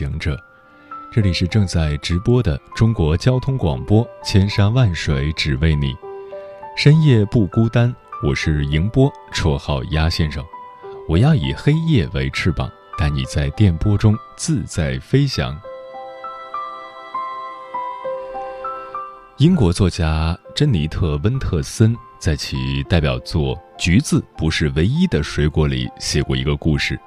[0.00, 0.34] 行者，
[1.12, 5.94] 这里是正在直播的中国交通广播，千山万水只为你，
[6.74, 7.94] 深夜不孤单。
[8.26, 10.42] 我是迎波，绰号鸭先生。
[11.06, 15.54] 我要以黑夜为翅膀，带你在电波中自在飞翔。
[19.36, 26.98] 英国作家珍妮特·温特森在其代表作《橘子不是唯一的水果》里写过一个故事。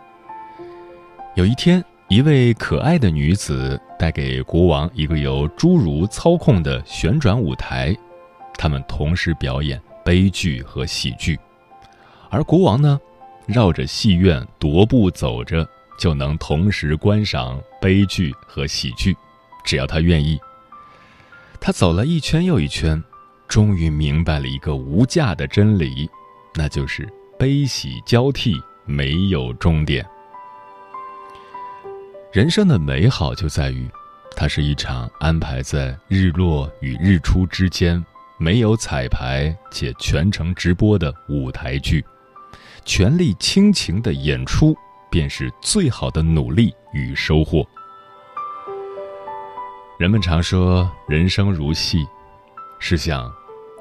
[1.36, 7.96] 有一天，一位可爱的女子带给国王一个由侏儒操控的旋转舞台，
[8.56, 11.40] 他们同时表演悲剧和喜剧，
[12.30, 13.00] 而国王呢，
[13.48, 19.16] 绕着戏院踱步走着，就能同时观赏悲剧和喜剧，
[19.64, 20.38] 只要他愿意。
[21.60, 23.02] 他走了一圈又一圈，
[23.48, 26.08] 终于明白了一个无价的真理，
[26.54, 28.54] 那就是悲喜交替，
[28.86, 30.06] 没有终点。
[32.34, 33.88] 人生的美好就在于，
[34.36, 38.04] 它是一场安排在日落与日出之间，
[38.40, 42.04] 没有彩排且全程直播的舞台剧，
[42.86, 44.76] 全力倾情的演出
[45.12, 47.64] 便是最好的努力与收获。
[50.00, 52.04] 人们常说人生如戏，
[52.80, 53.32] 试想，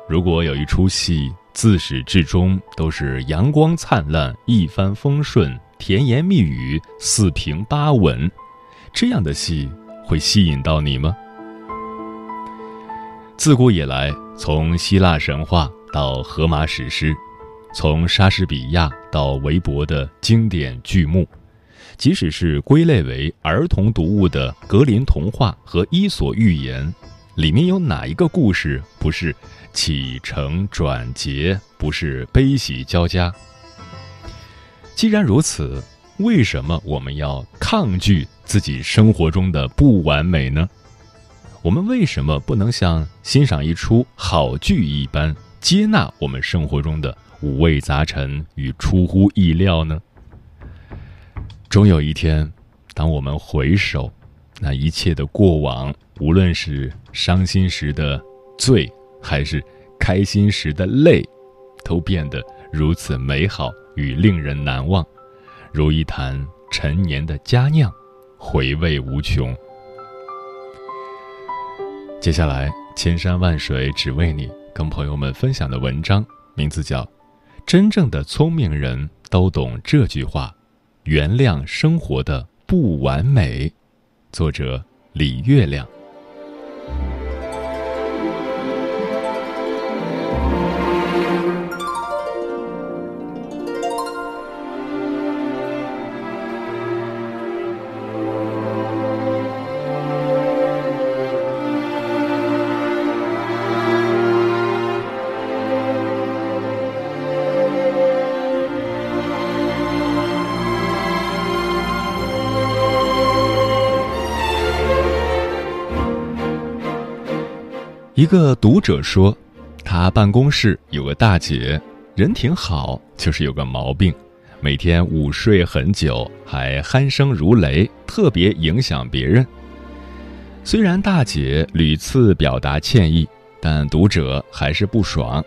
[0.06, 8.30] 如果有一出戏自始至终都是阳光灿烂、一帆风顺、甜言蜜语、四平八稳。
[8.92, 9.68] 这样的戏
[10.04, 11.16] 会吸引到你吗？
[13.36, 17.14] 自古以来，从希腊神话到荷马史诗，
[17.74, 21.26] 从莎士比亚到韦伯的经典剧目，
[21.96, 26.94] 即使是归类为儿童读物的格林童话和伊索寓言，
[27.34, 29.34] 里面有哪一个故事不是
[29.72, 33.32] 起承转结，不是悲喜交加？
[34.94, 35.82] 既然如此，
[36.18, 38.26] 为什么我们要抗拒？
[38.44, 40.68] 自己生活中的不完美呢？
[41.62, 49.98] 我们为什么不能像欣赏一出好剧一般，接纳我们生活中的五味杂陈与出乎意料呢？
[51.70, 52.52] 终有一天，
[52.92, 54.12] 当我们回首，
[54.60, 58.20] 那一切的过往，无论是伤心时的
[58.58, 59.64] 醉，还是
[59.98, 61.24] 开心时的泪，
[61.84, 65.06] 都变得如此美好与令人难忘，
[65.72, 67.92] 如一坛陈年的佳酿。
[68.44, 69.56] 回味无穷。
[72.20, 77.04] 接下来，千山万水只为你，跟朋友们分享的文章名字叫
[77.64, 80.52] 《真正的聪明人都懂这句话：
[81.04, 83.68] 原谅生活的不完美》，
[84.32, 85.86] 作者李月亮。
[118.22, 119.36] 一个读者说，
[119.84, 121.82] 他办公室有个大姐，
[122.14, 124.14] 人挺好，就是有个毛病，
[124.60, 129.44] 每天午睡很久，还鼾声如雷，特别影响别人。
[130.62, 133.28] 虽然大姐屡次表达歉意，
[133.60, 135.44] 但读者还是不爽，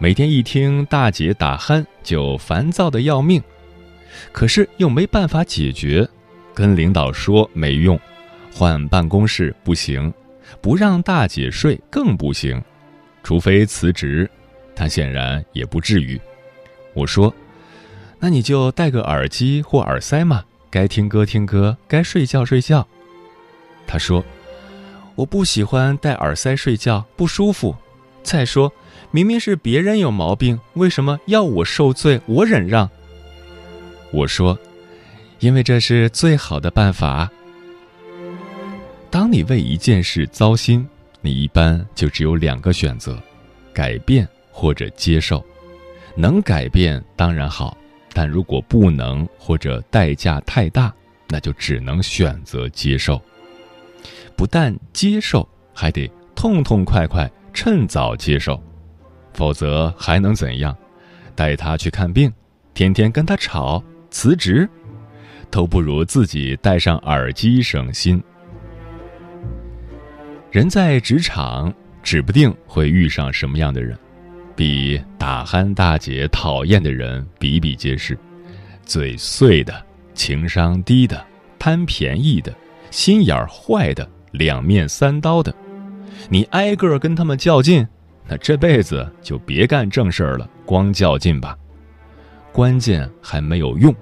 [0.00, 3.40] 每天一听大姐打鼾就烦躁的要命，
[4.32, 6.04] 可是又没办法解决，
[6.52, 7.96] 跟领导说没用，
[8.52, 10.12] 换办公室不行。
[10.60, 12.62] 不让大姐睡更不行，
[13.22, 14.30] 除非辞职，
[14.74, 16.20] 她显然也不至于。
[16.94, 17.32] 我说
[18.18, 22.86] ：“那你就戴个耳机或耳塞嘛，该听歌听歌，该睡觉睡觉。”
[23.86, 24.24] 她说
[25.14, 27.76] ：“我不喜欢戴耳塞睡觉，不舒服。
[28.22, 28.72] 再说，
[29.10, 32.90] 明明是别人有毛病，为什么要我受罪，我忍让？”
[34.10, 34.58] 我说
[35.40, 37.30] ：“因为这是最好的办法。”
[39.10, 40.86] 当你为一件事糟心，
[41.22, 43.20] 你一般就只有两个选择：
[43.72, 45.44] 改变或者接受。
[46.14, 47.76] 能改变当然好，
[48.12, 50.92] 但如果不能或者代价太大，
[51.28, 53.20] 那就只能选择接受。
[54.36, 58.62] 不但接受，还得痛痛快快、趁早接受，
[59.32, 60.76] 否则还能怎样？
[61.34, 62.32] 带他去看病，
[62.74, 64.68] 天天跟他吵，辞职，
[65.50, 68.22] 都不如自己戴上耳机省心。
[70.50, 71.72] 人在职场，
[72.02, 73.96] 指不定会遇上什么样的人。
[74.56, 78.18] 比大憨大姐讨厌的人比比皆是，
[78.82, 79.84] 嘴碎的、
[80.14, 81.22] 情商低的、
[81.58, 82.52] 贪便宜的、
[82.90, 85.54] 心眼坏的、两面三刀的，
[86.28, 87.86] 你挨个跟他们较劲，
[88.26, 91.56] 那这辈子就别干正事儿了，光较劲吧。
[92.50, 93.94] 关键还没有用，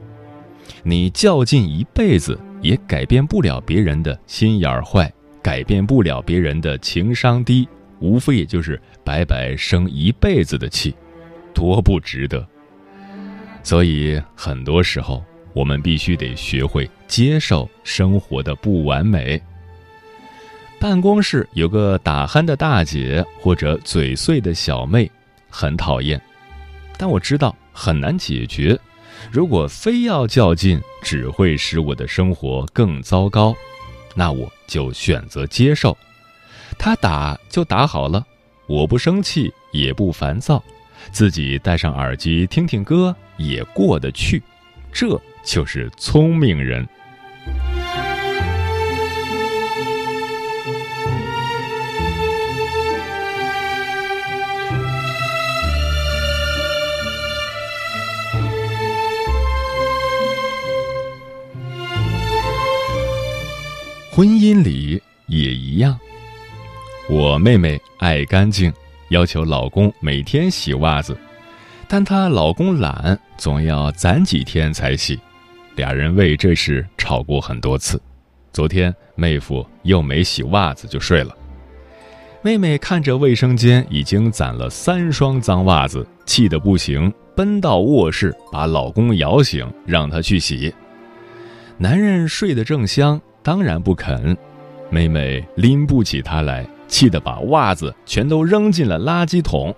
[0.84, 5.12] 你较劲一辈子也改变不了别人的心眼坏，
[5.46, 7.69] 改变不了别人的情商低。
[8.00, 10.93] 无非也就是白白生一辈子的气，
[11.54, 12.44] 多不值得。
[13.62, 19.40] 所以很多时候，我们必须得学会接受生活的不完美。
[20.81, 25.08] 办公室有个打鼾的大姐或者嘴碎的小妹，
[25.48, 26.20] 很讨厌，
[26.98, 28.76] 但我知道很难解决。
[29.31, 33.54] 如果非要较劲，只会使我的生活更糟糕，
[34.16, 35.96] 那我就选择接受。
[36.76, 38.26] 他打就打好了，
[38.66, 40.60] 我不生气也不烦躁，
[41.12, 44.42] 自己戴上耳机听听歌也过得去，
[44.90, 46.88] 这就是聪明人。
[64.16, 65.94] 婚姻里也一样。
[67.06, 68.72] 我妹妹爱干净，
[69.10, 71.14] 要求老公每天洗袜子，
[71.86, 75.20] 但她老公懒，总要攒几天才洗。
[75.74, 78.00] 俩人为这事吵过很多次。
[78.54, 81.36] 昨天妹夫又没洗袜子就睡了。
[82.40, 90.72] 妹妹看着卫生间已经攒了三双脏袜子，气得不行，奔到卧室把老公摇醒，让他去洗。
[91.76, 94.37] 男人睡得正香，当然不肯。
[94.90, 96.66] 妹妹拎不起他来。
[96.88, 99.75] 气得把袜子全都扔进了垃圾桶，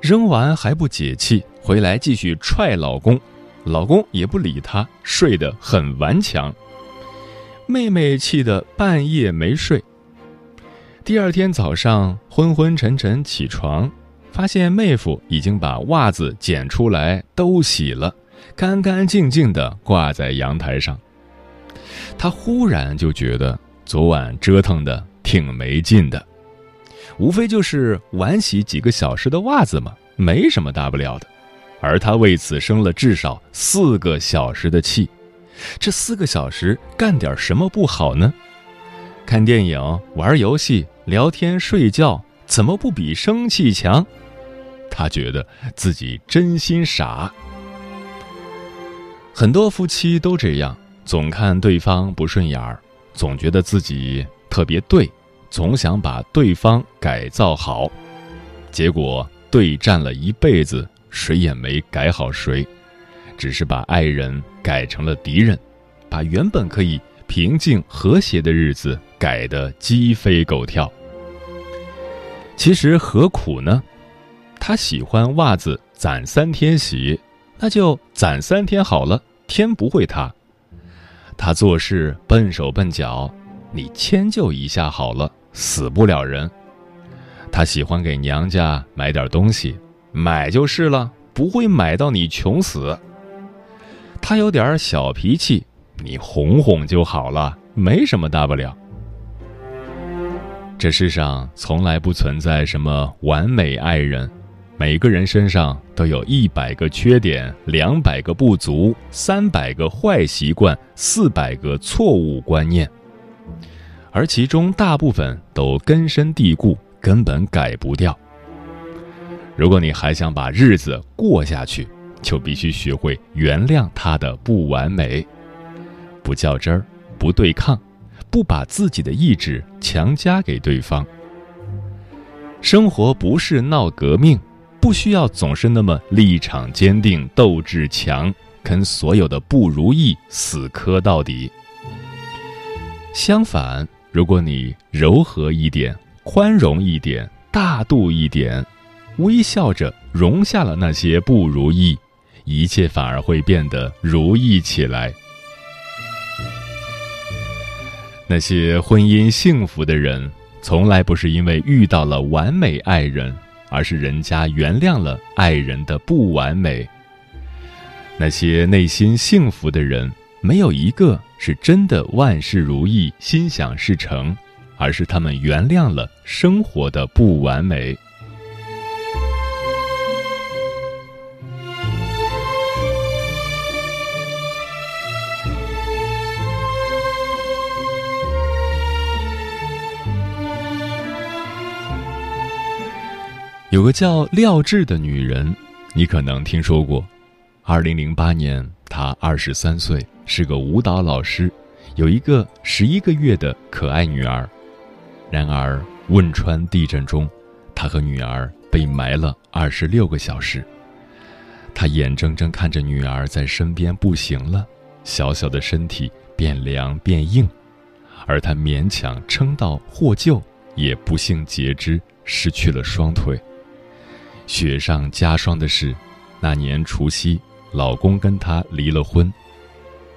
[0.00, 3.20] 扔完还不解气，回来继续踹老公，
[3.64, 6.54] 老公也不理她，睡得很顽强。
[7.66, 9.84] 妹妹气得半夜没睡。
[11.04, 13.90] 第二天早上昏昏沉沉起床，
[14.32, 18.14] 发现妹夫已经把袜子捡出来都洗了，
[18.56, 20.98] 干干净净的挂在阳台上。
[22.18, 25.06] 他忽然就觉得昨晚折腾的。
[25.26, 26.24] 挺没劲的，
[27.18, 31.26] 无非就是晚洗几个小时的袜子嘛，没什么大不了的。
[31.80, 35.10] 而他为此生了至少四个小时的气，
[35.80, 38.32] 这四个小时干点什么不好呢？
[39.26, 44.06] 看电影、玩游戏、聊天、睡觉，怎么不比生气强？
[44.88, 45.44] 他觉得
[45.74, 47.34] 自己真心傻。
[49.34, 52.78] 很多夫妻都这样，总看对方不顺眼儿，
[53.14, 55.10] 总觉得自己特别对。
[55.48, 57.88] 总想把对方改造好，
[58.72, 62.66] 结果对战了一辈子，谁也没改好谁，
[63.38, 65.56] 只是把爱人改成了敌人，
[66.10, 70.92] 把原本可以平静和谐的日子改得鸡飞狗跳。
[72.56, 73.82] 其实何苦呢？
[74.58, 77.18] 他喜欢袜子攒三天洗，
[77.60, 80.34] 那就攒三天好了，天不会塌。
[81.36, 83.32] 他做事笨手笨脚。
[83.72, 86.50] 你迁就一下好了，死不了人。
[87.52, 89.78] 他喜欢给娘家买点东西，
[90.12, 92.98] 买就是了，不会买到你穷死。
[94.22, 95.66] 他有点小脾气，
[96.02, 98.74] 你哄哄就好了，没什么大不了。
[100.78, 104.30] 这世上从来不存在什么完美爱人，
[104.78, 112.88] 每个人身上都有一百个缺点，两百个不足，三百个坏习惯，四百个错误观念。
[114.10, 118.16] 而其中大部分都根深蒂固，根本改不掉。
[119.56, 121.88] 如果你还想把日子过下去，
[122.20, 125.26] 就必须学会原谅他的不完美，
[126.22, 126.84] 不较真儿，
[127.18, 127.80] 不对抗，
[128.30, 131.06] 不把自己的意志强加给对方。
[132.60, 134.38] 生活不是闹革命，
[134.86, 141.50] 不需要总是那么立场坚定、斗志强，跟所有的不如意死磕到底。
[143.12, 143.84] 相反。
[144.12, 148.64] 如果你柔和一点、宽容一点、大度一点，
[149.16, 151.98] 微笑着容下了那些不如意，
[152.44, 155.12] 一切反而会变得如意起来。
[158.28, 160.30] 那些婚姻幸福的人，
[160.62, 163.36] 从来不是因为遇到了完美爱人，
[163.76, 166.88] 而是人家原谅了爱人的不完美。
[168.16, 174.34] 那些内心幸福的人，没有一个是真的万事如意、心想事成，
[174.78, 177.94] 而是他们原谅了生活的不完美。
[193.76, 195.54] 有个叫廖智的女人，
[195.92, 197.06] 你可能听说过。
[197.62, 201.52] 二零零八年，她二十三岁，是个舞蹈老师，
[201.94, 204.48] 有一个十一个月的可爱女儿。
[205.30, 205.78] 然而，
[206.08, 207.28] 汶川地震中，
[207.74, 210.64] 她和女儿被埋了二十六个小时。
[211.74, 214.66] 她眼睁睁看着女儿在身边不行了，
[215.04, 217.46] 小小的身体变凉变硬，
[218.24, 220.42] 而她勉强撑到获救，
[220.76, 223.38] 也不幸截肢，失去了双腿。
[224.46, 225.94] 雪上加霜的是，
[226.40, 227.40] 那年除夕，
[227.72, 229.32] 老公跟她离了婚。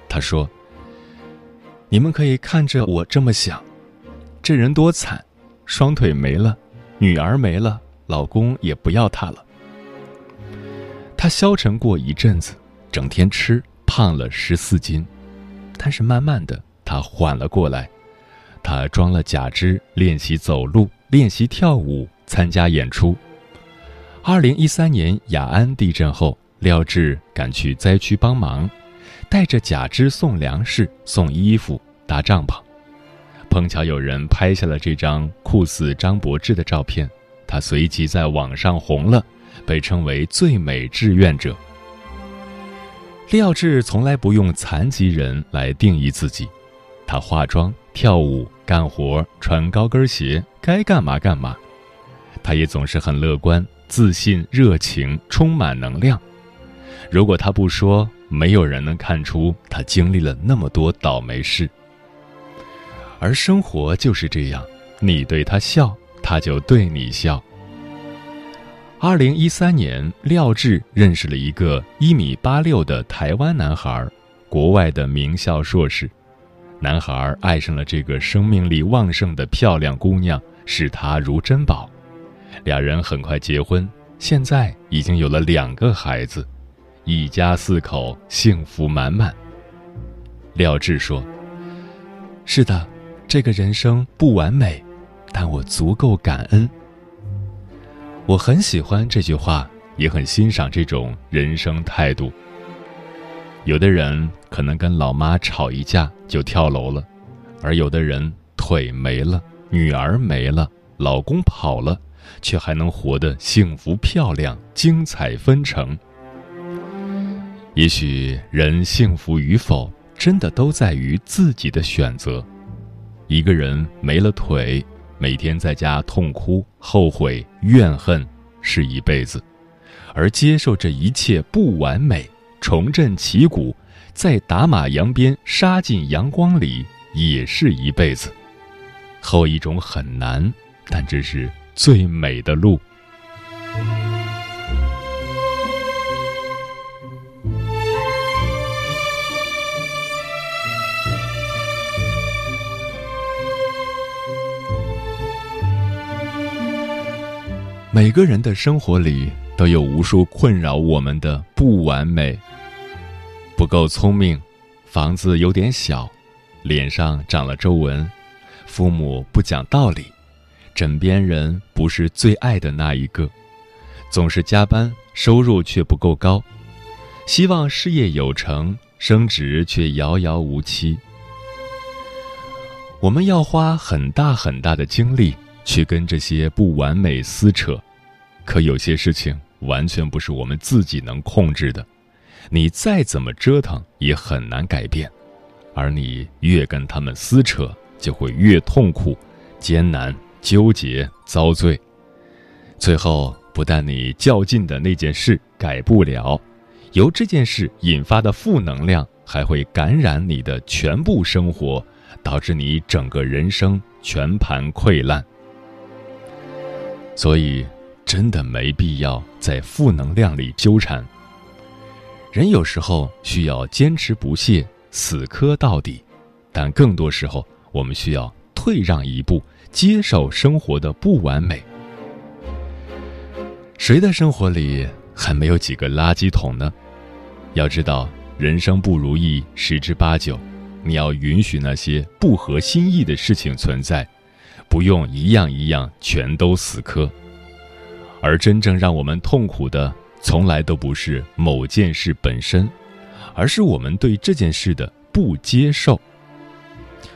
[0.08, 0.48] 她说
[1.88, 3.62] ：“你们可以看着我这么想，
[4.42, 5.22] 这人多惨，
[5.66, 6.56] 双腿没了，
[6.98, 9.44] 女儿没了，老公也不要她了。”
[11.16, 12.54] 她消沉过一阵子，
[12.90, 15.06] 整天吃，胖了十四斤，
[15.76, 17.90] 但是慢慢的，她缓了过来。
[18.62, 23.16] 她装了假肢，练习走路，练习跳舞，参加演出。
[24.22, 28.68] 二零一三年雅安地震后，廖智赶去灾区帮忙，
[29.30, 32.60] 带着假肢送粮食、送衣服、搭帐篷。
[33.48, 37.08] 碰巧有人拍下了这张酷似张柏芝的照片，
[37.46, 39.24] 他随即在网上红了，
[39.64, 41.56] 被称为最美志愿者。
[43.30, 46.46] 廖智从来不用残疾人来定义自己，
[47.06, 51.56] 他化妆、跳舞、干活、穿高跟鞋，该干嘛干嘛。
[52.42, 53.66] 他也总是很乐观。
[53.90, 56.18] 自信、热情、充满能量。
[57.10, 61.68] 如果他不说，没有人能看出他经历了那么多倒霉事。
[63.18, 64.64] 而生活就是这样，
[65.00, 65.92] 你对他笑，
[66.22, 67.42] 他就对你笑。
[69.00, 74.06] 二零一三年，廖智认识了一个一米八六的台湾男孩，
[74.48, 76.08] 国外的名校硕士。
[76.78, 81.90] 男孩爱上了这个生命力旺盛的漂亮姑娘，视她如珍宝。
[82.64, 83.88] 两人很快结婚，
[84.18, 86.46] 现在已经有了两个孩子，
[87.04, 89.34] 一家四口幸福满满。
[90.54, 91.24] 廖智说
[92.44, 92.86] ：“是的，
[93.26, 94.84] 这个人生不完美，
[95.32, 96.68] 但我足够感恩。”
[98.26, 102.30] 我很喜欢这句话，也很欣赏这种人生态度。
[103.64, 107.02] 有的人可能跟老妈吵一架就跳楼了，
[107.62, 111.98] 而有的人腿没了，女儿没了，老公跑了。
[112.42, 115.98] 却还能活得幸福、漂亮、精彩纷呈。
[117.74, 122.44] 也许人幸福与否，真的都在于自己的选择。
[123.28, 124.84] 一个人没了腿，
[125.18, 128.26] 每天在家痛哭、后悔、怨恨，
[128.60, 129.38] 是一辈子；
[130.14, 132.28] 而接受这一切不完美，
[132.60, 133.74] 重振旗鼓，
[134.12, 136.84] 再打马扬鞭，杀进阳光里，
[137.14, 138.32] 也是一辈子。
[139.20, 140.52] 后一种很难，
[140.88, 141.48] 但这是。
[141.74, 142.80] 最美的路。
[157.92, 162.38] 每个人的生活里都有无数困扰我们的不完美。
[163.56, 164.40] 不够聪明，
[164.86, 166.08] 房子有点小，
[166.62, 168.10] 脸上长了皱纹，
[168.64, 170.06] 父母不讲道理。
[170.74, 173.28] 枕边人不是最爱的那一个，
[174.10, 176.42] 总是加班，收入却不够高，
[177.26, 180.98] 希望事业有成，升职却遥遥无期。
[183.00, 185.34] 我们要花很大很大的精力
[185.64, 187.80] 去跟这些不完美撕扯，
[188.44, 191.84] 可有些事情完全不是我们自己能控制的，
[192.50, 195.10] 你再怎么折腾也很难改变，
[195.74, 199.16] 而你越跟他们撕扯，就会越痛苦、
[199.58, 200.14] 艰难。
[200.40, 201.80] 纠结遭罪，
[202.78, 206.40] 最后不但你较劲的那件事改不了，
[206.92, 211.84] 由这件事引发的负能量还会感染你的全部生活，
[212.22, 215.24] 导致你整个人生全盘溃烂。
[217.14, 217.66] 所以，
[218.06, 221.06] 真的没必要在负能量里纠缠。
[222.32, 226.02] 人有时候需要坚持不懈、死磕到底，
[226.50, 231.62] 但更多时候，我们需要退让一步，接受生活的不完美。
[233.78, 236.72] 谁的生活里还没有几个垃圾桶呢？
[237.54, 238.08] 要知道，
[238.38, 240.38] 人生不如意十之八九，
[240.82, 244.06] 你要允许那些不合心意的事情存在，
[244.68, 247.10] 不用一样一样全都死磕。
[248.20, 252.68] 而真正让我们痛苦的，从来都不是某件事本身，
[253.34, 255.98] 而是我们对这件事的不接受，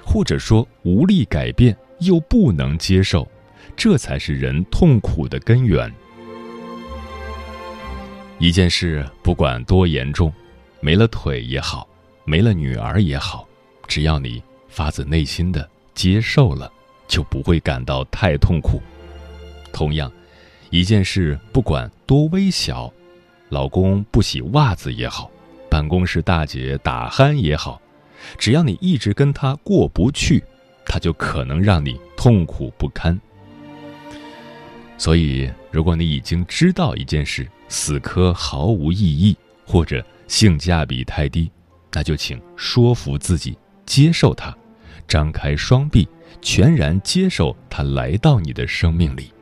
[0.02, 3.26] 或者说无力改变又不能接受，
[3.76, 5.92] 这才是人痛苦的根源。
[8.38, 10.32] 一件事不管多严重，
[10.80, 11.88] 没了腿也好，
[12.24, 13.46] 没了女儿也好，
[13.86, 16.70] 只要你发自内心的接受了，
[17.06, 18.82] 就不会感到太痛苦。
[19.72, 20.12] 同样，
[20.70, 22.92] 一件事不管多微小，
[23.48, 25.30] 老公不洗袜子也好，
[25.70, 27.80] 办公室大姐打鼾也好，
[28.36, 30.42] 只要你一直跟他过不去，
[30.86, 33.18] 他就可能让你痛苦不堪。
[34.96, 39.36] 所以，如果你已经知道一件事死磕毫无意义，
[39.66, 41.50] 或者性价比太低，
[41.92, 44.56] 那就请说服自己接受它，
[45.08, 46.08] 张开双臂，
[46.40, 49.32] 全然接受它来到你的生命里。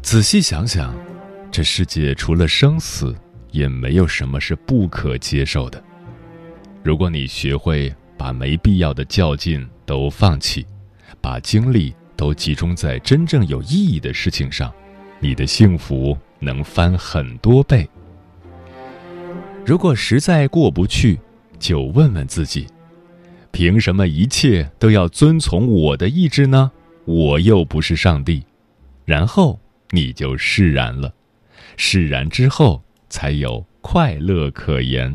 [0.00, 0.94] 仔细想想，
[1.50, 3.14] 这世界除了生死，
[3.50, 5.82] 也没有什么是不可接受的。
[6.82, 10.66] 如果你学会把没必要的较劲都放弃，
[11.20, 11.94] 把精力。
[12.16, 14.72] 都集中在真正有意义的事情上，
[15.18, 17.90] 你的幸福能翻很多倍。
[19.66, 21.18] 如果实在过不去，
[21.58, 22.68] 就问问自己：
[23.50, 26.70] 凭什么一切都要遵从我的意志呢？
[27.04, 28.44] 我又不是上帝。
[29.04, 29.58] 然后
[29.90, 31.12] 你就释然了，
[31.76, 35.12] 释然之后才有快乐可言。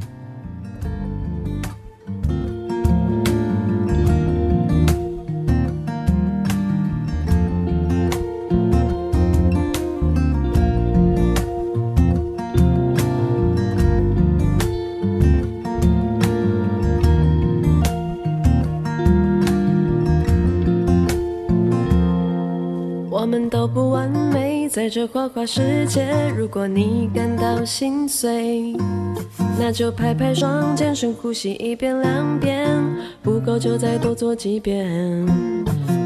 [23.50, 26.06] 都不完美在这花花世界，
[26.38, 28.76] 如果你感到心碎，
[29.58, 32.68] 那就拍拍双肩，深呼吸一遍两遍，
[33.24, 34.88] 不够就再多做几遍。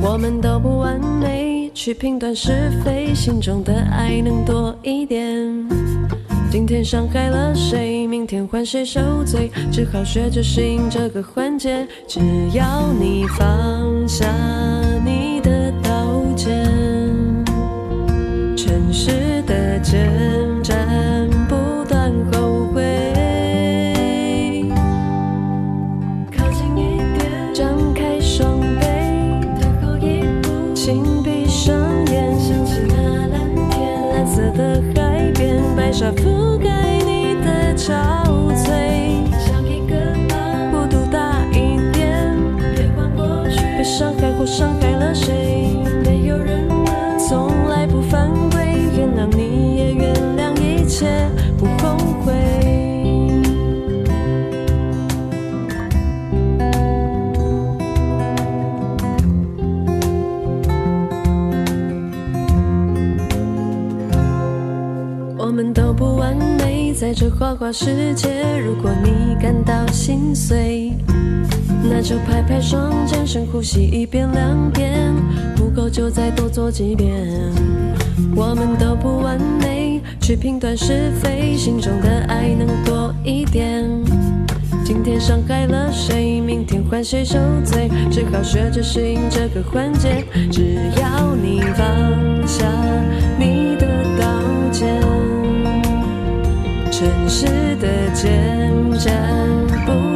[0.01, 5.67] 我们都不完美，去评断是非，心中的爱能多一点。
[6.49, 11.85] 今天伤害了谁，明天换谁受罪，只好学着适应这个环节。
[12.07, 12.19] 只
[12.53, 14.25] 要你放下
[30.85, 31.73] 请闭上
[32.07, 37.93] 眼，想起那蓝天，蓝色的海边，白沙覆盖你的憔
[38.53, 38.92] 悴，
[67.13, 68.29] 这花花世界。
[68.59, 70.93] 如果你感到心碎，
[71.83, 75.13] 那就拍拍双肩，深呼吸一遍两遍，
[75.55, 77.11] 不够就再多做几遍。
[78.35, 80.01] 我们都不完美。
[80.19, 83.83] 去评断是非，心中的爱能多一点。
[84.85, 90.23] 今天伤害了谁，明天换谁受罪，只好学着适应这个环节。
[90.49, 92.65] 只要你放下
[97.03, 97.45] 真实
[97.81, 99.13] 的坚战，
[99.85, 100.12] 不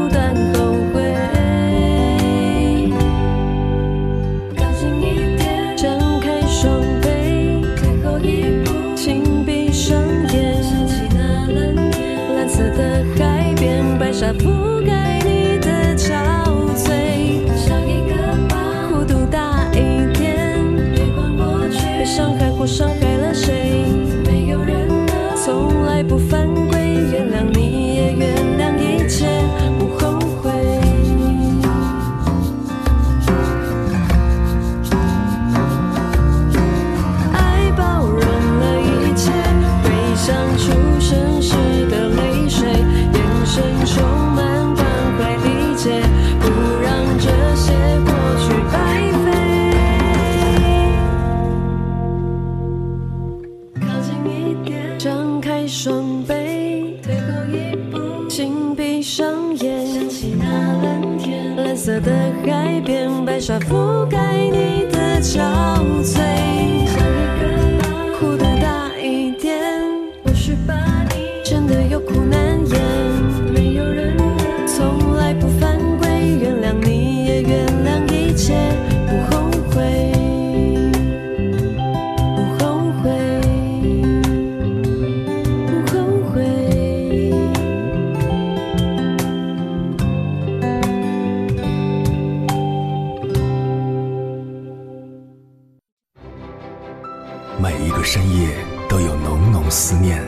[97.59, 98.49] 每一个深夜
[98.87, 100.23] 都有浓浓思念，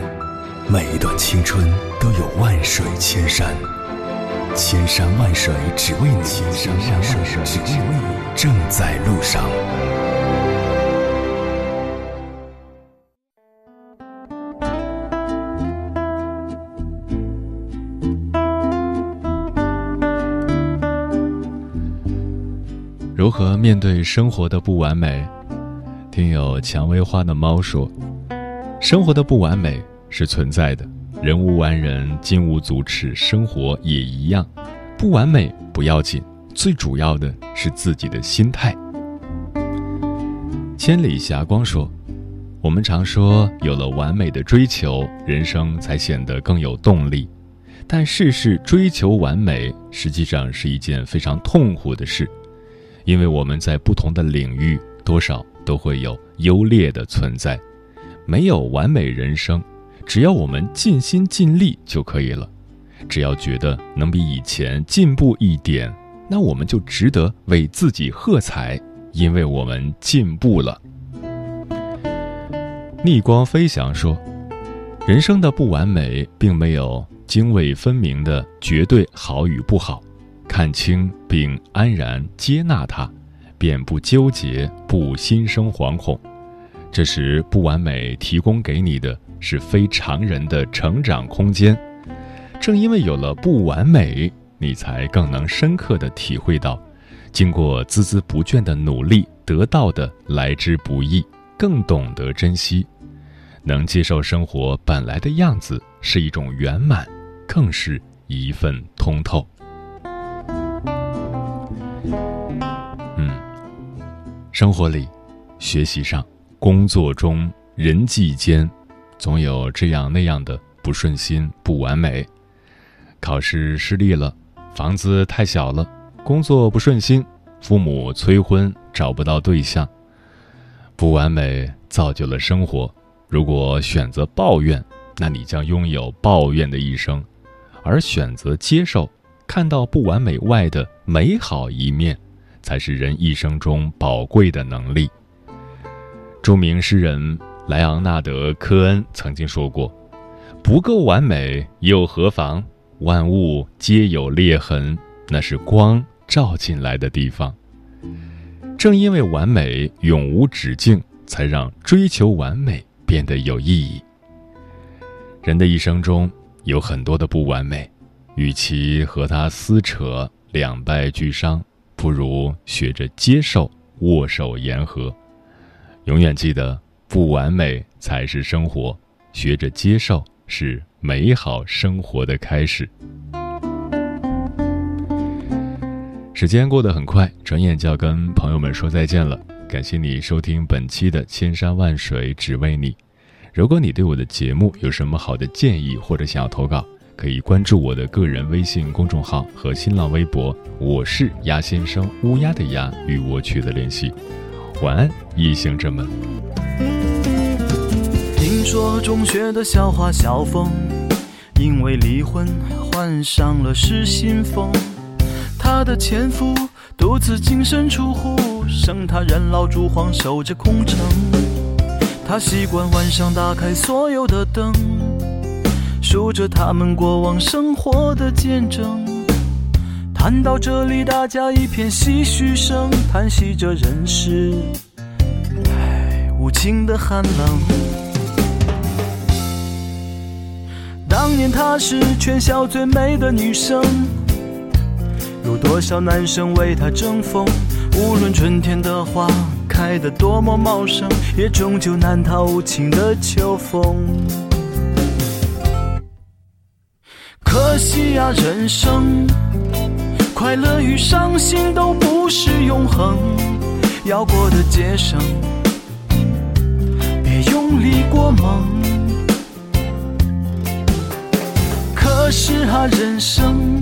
[0.68, 3.56] 每一段青春都有万水千山，
[4.56, 9.48] 千山万水只为你，千山万水只为你，正在路上。
[23.16, 25.24] 如何面对生活的不完美？
[26.12, 27.90] 听友蔷薇花的猫说
[28.82, 30.86] ：“生活的不完美是存在的，
[31.22, 34.46] 人无完人，金无足赤，生活也一样。
[34.98, 36.22] 不完美不要紧，
[36.56, 38.76] 最主要的是自己的心态。”
[40.78, 41.90] 千里霞光说
[42.60, 47.30] ：“我们常说，有了完美的追求，人生才显得更有动力。
[47.88, 52.30] 但事事追求完美，实际上是一件非常痛苦的事，
[53.06, 57.60] 因为我们在不同的领域，多少都会有优劣的存在，
[58.26, 59.62] 没有完美人生。
[60.04, 62.50] 只要我们尽心尽力就可以了。
[63.08, 65.94] 只要觉得能比以前进步一点，
[66.28, 68.82] 那我们就值得为自己喝彩。”
[69.14, 70.82] 因为我们进步了。
[73.04, 74.18] 逆光飞翔说
[75.06, 80.02] ：“人生的不完美，并没有泾渭分明的绝对好与不好，
[80.48, 83.12] 看清并安然接纳它，
[83.60, 86.20] 便不纠结，不心生惶恐。
[86.92, 91.78] 这时，不完美提供给你的是非常人的成长空间。
[92.60, 96.82] 正因为有了不完美，你才更能深刻的体会到。”
[97.32, 101.24] 经过孜孜不倦的努力得到的来之不易，
[101.60, 102.84] 更懂得珍惜，
[103.62, 107.08] 能接受生活本来的样子是一种圆满，
[107.48, 109.48] 更是一份通透。
[114.60, 115.08] 生活里、
[115.58, 116.22] 学习上、
[116.60, 118.70] 工作中、人际间，
[119.18, 122.28] 总有这样那样的不顺心、不完美。
[123.22, 124.36] 考试失利了，
[124.76, 125.90] 房子太小了。
[126.26, 127.26] 工作不顺心，
[127.62, 129.88] 父母催婚，找不到对象，
[130.98, 132.94] 不完美造就了生活。
[133.30, 134.84] 如果选择抱怨，
[135.20, 137.24] 那你将拥有抱怨的一生；
[137.82, 139.10] 而选择接受，
[139.48, 142.20] 看到不完美外的美好一面，
[142.70, 145.10] 才是人一生中宝贵的能力。
[146.40, 149.92] 著名诗人莱昂纳德·科恩曾经说过
[150.64, 152.64] ：“不够完美又何妨？
[153.00, 154.96] 万物皆有裂痕。”
[155.30, 157.52] 那是光照进来的地方。
[158.78, 164.00] 正因为完美永无止境，才让追求完美变得有意义。
[165.42, 166.30] 人的一生中
[166.66, 167.90] 有很多的不完美，
[168.36, 171.64] 与其和他撕扯两败俱伤，
[172.02, 175.14] 不如学着接受，握手言和。
[176.06, 178.98] 永远记得，不完美才是生活，
[179.34, 182.90] 学着接受是美好生活的开始。
[186.34, 189.38] 时间过得很快，转眼就要跟朋友们说再见了。
[189.68, 192.92] 感谢你收听本期的《千山万水只为你》。
[193.54, 196.88] 如果你对我的节目有什么好的建议或者想要投稿，
[197.20, 204.10] 可以关注我的个人微信公众号和新浪微博，我是鸭先生，乌鸦的鸭，与我取得联系。
[204.82, 206.08] 晚安，异行者们。
[208.38, 210.70] 听说中学的校花小凤，
[211.60, 212.48] 因为离婚
[212.90, 214.72] 患上了失心疯。
[215.60, 216.56] 她的前夫
[216.96, 220.98] 独自净身出户，剩她人老珠黄守着空城。
[222.26, 224.72] 她习惯晚上打开所有的灯，
[226.12, 229.06] 数着他们过往生活的见证。
[230.12, 234.52] 谈到这里，大家一片唏嘘声，叹息着人世，
[235.70, 237.60] 唉，无情的寒冷。
[241.08, 243.80] 当年她是全校最美的女生。
[245.46, 247.46] 有多少男生为她争锋？
[247.98, 249.28] 无论春天的花
[249.68, 253.96] 开得多么茂盛，也终究难逃无情的秋风。
[257.80, 259.26] 可惜呀，人生
[260.34, 263.18] 快乐与伤心都不是永恒，
[264.04, 265.18] 要过的节省，
[267.24, 268.66] 别用力过猛。
[271.96, 273.82] 可是啊，人生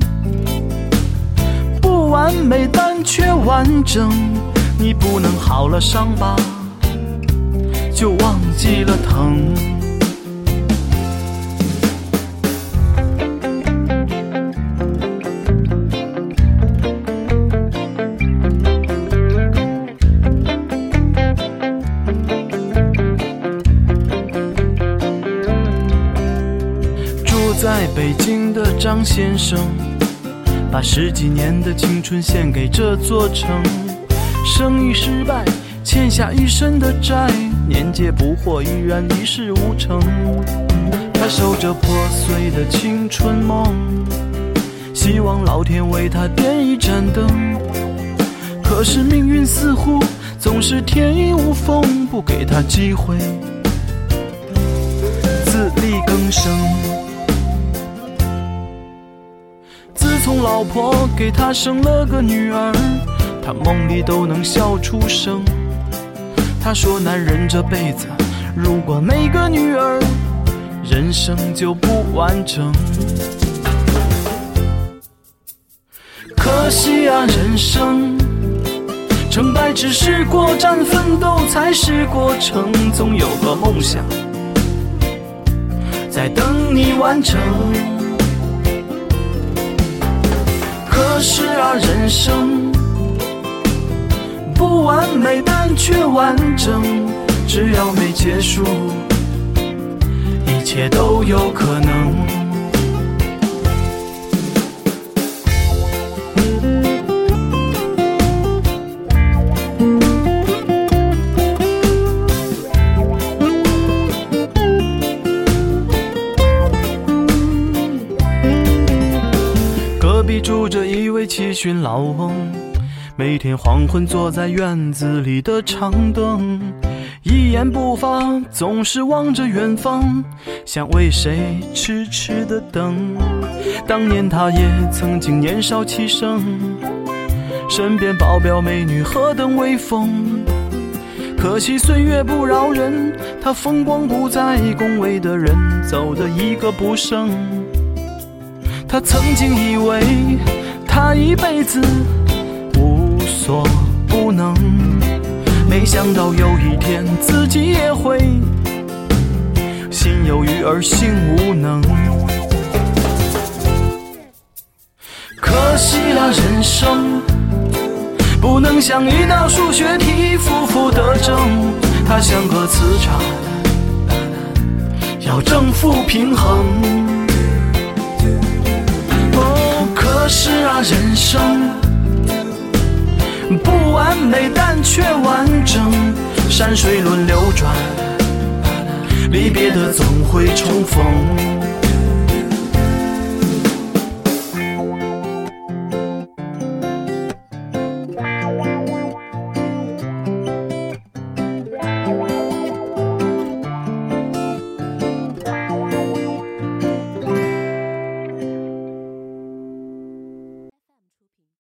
[1.81, 4.11] 不完美，但却完整。
[4.77, 6.35] 你不能好了伤疤，
[7.95, 9.76] 就忘记了疼。
[29.03, 29.57] 先生，
[30.71, 33.49] 把十几年的青春献给这座城。
[34.45, 35.43] 生意失败，
[35.83, 37.29] 欠下一身的债，
[37.67, 39.99] 年届不惑，依然一事无成。
[41.13, 43.75] 他守着破碎的青春梦，
[44.93, 47.27] 希望老天为他点一盏灯。
[48.63, 49.99] 可是命运似乎
[50.39, 53.17] 总是天衣无缝，不给他机会
[55.45, 56.53] 自力更生。
[60.27, 62.73] 从老婆给他生了个女儿。
[63.41, 65.41] 他梦里都能笑出声。
[66.61, 68.07] 他说：“男人这辈子
[68.53, 70.01] 如果没个女儿，
[70.83, 72.73] 人生就不完整。”
[76.35, 78.17] 可惜啊，人生
[79.31, 82.69] 成败只是过站，奋斗才是过程。
[82.91, 84.03] 总有个梦想
[86.09, 87.39] 在等你完成。
[91.17, 92.71] 可是啊，人生。
[94.53, 96.79] 不完美，但却完整。
[97.47, 98.63] 只要没结束，
[100.45, 102.36] 一切都有可能。
[121.73, 122.31] 老翁。
[123.15, 126.61] 每天黄昏坐在院子里的长凳，
[127.23, 130.23] 一言不发，总是望着远方，
[130.65, 132.95] 想为谁痴痴的等。
[133.87, 136.43] 当年他也曾经年少气盛，
[137.67, 140.43] 身边保镖美女何等威风。
[141.35, 145.55] 可惜岁月不饶人，他风光不再，恭维的人
[145.89, 147.29] 走的一个不剩。
[148.87, 150.01] 他曾经以为
[150.99, 151.79] 他一辈子
[152.79, 153.19] 无。
[153.19, 153.63] 所
[154.07, 154.51] 不能，
[155.69, 158.17] 没想到有一天自己也会
[159.91, 161.79] 心有余而性无能。
[165.39, 167.21] 可惜了人生，
[168.41, 171.37] 不能像一道数学题负负得正，
[172.07, 173.21] 它像个磁场，
[175.19, 176.65] 要正负平衡。
[180.27, 181.69] 是啊，人生。
[183.63, 185.91] 不完美，但却完整。
[186.49, 187.73] 山水轮流转，
[189.31, 191.05] 离别的总会重逢。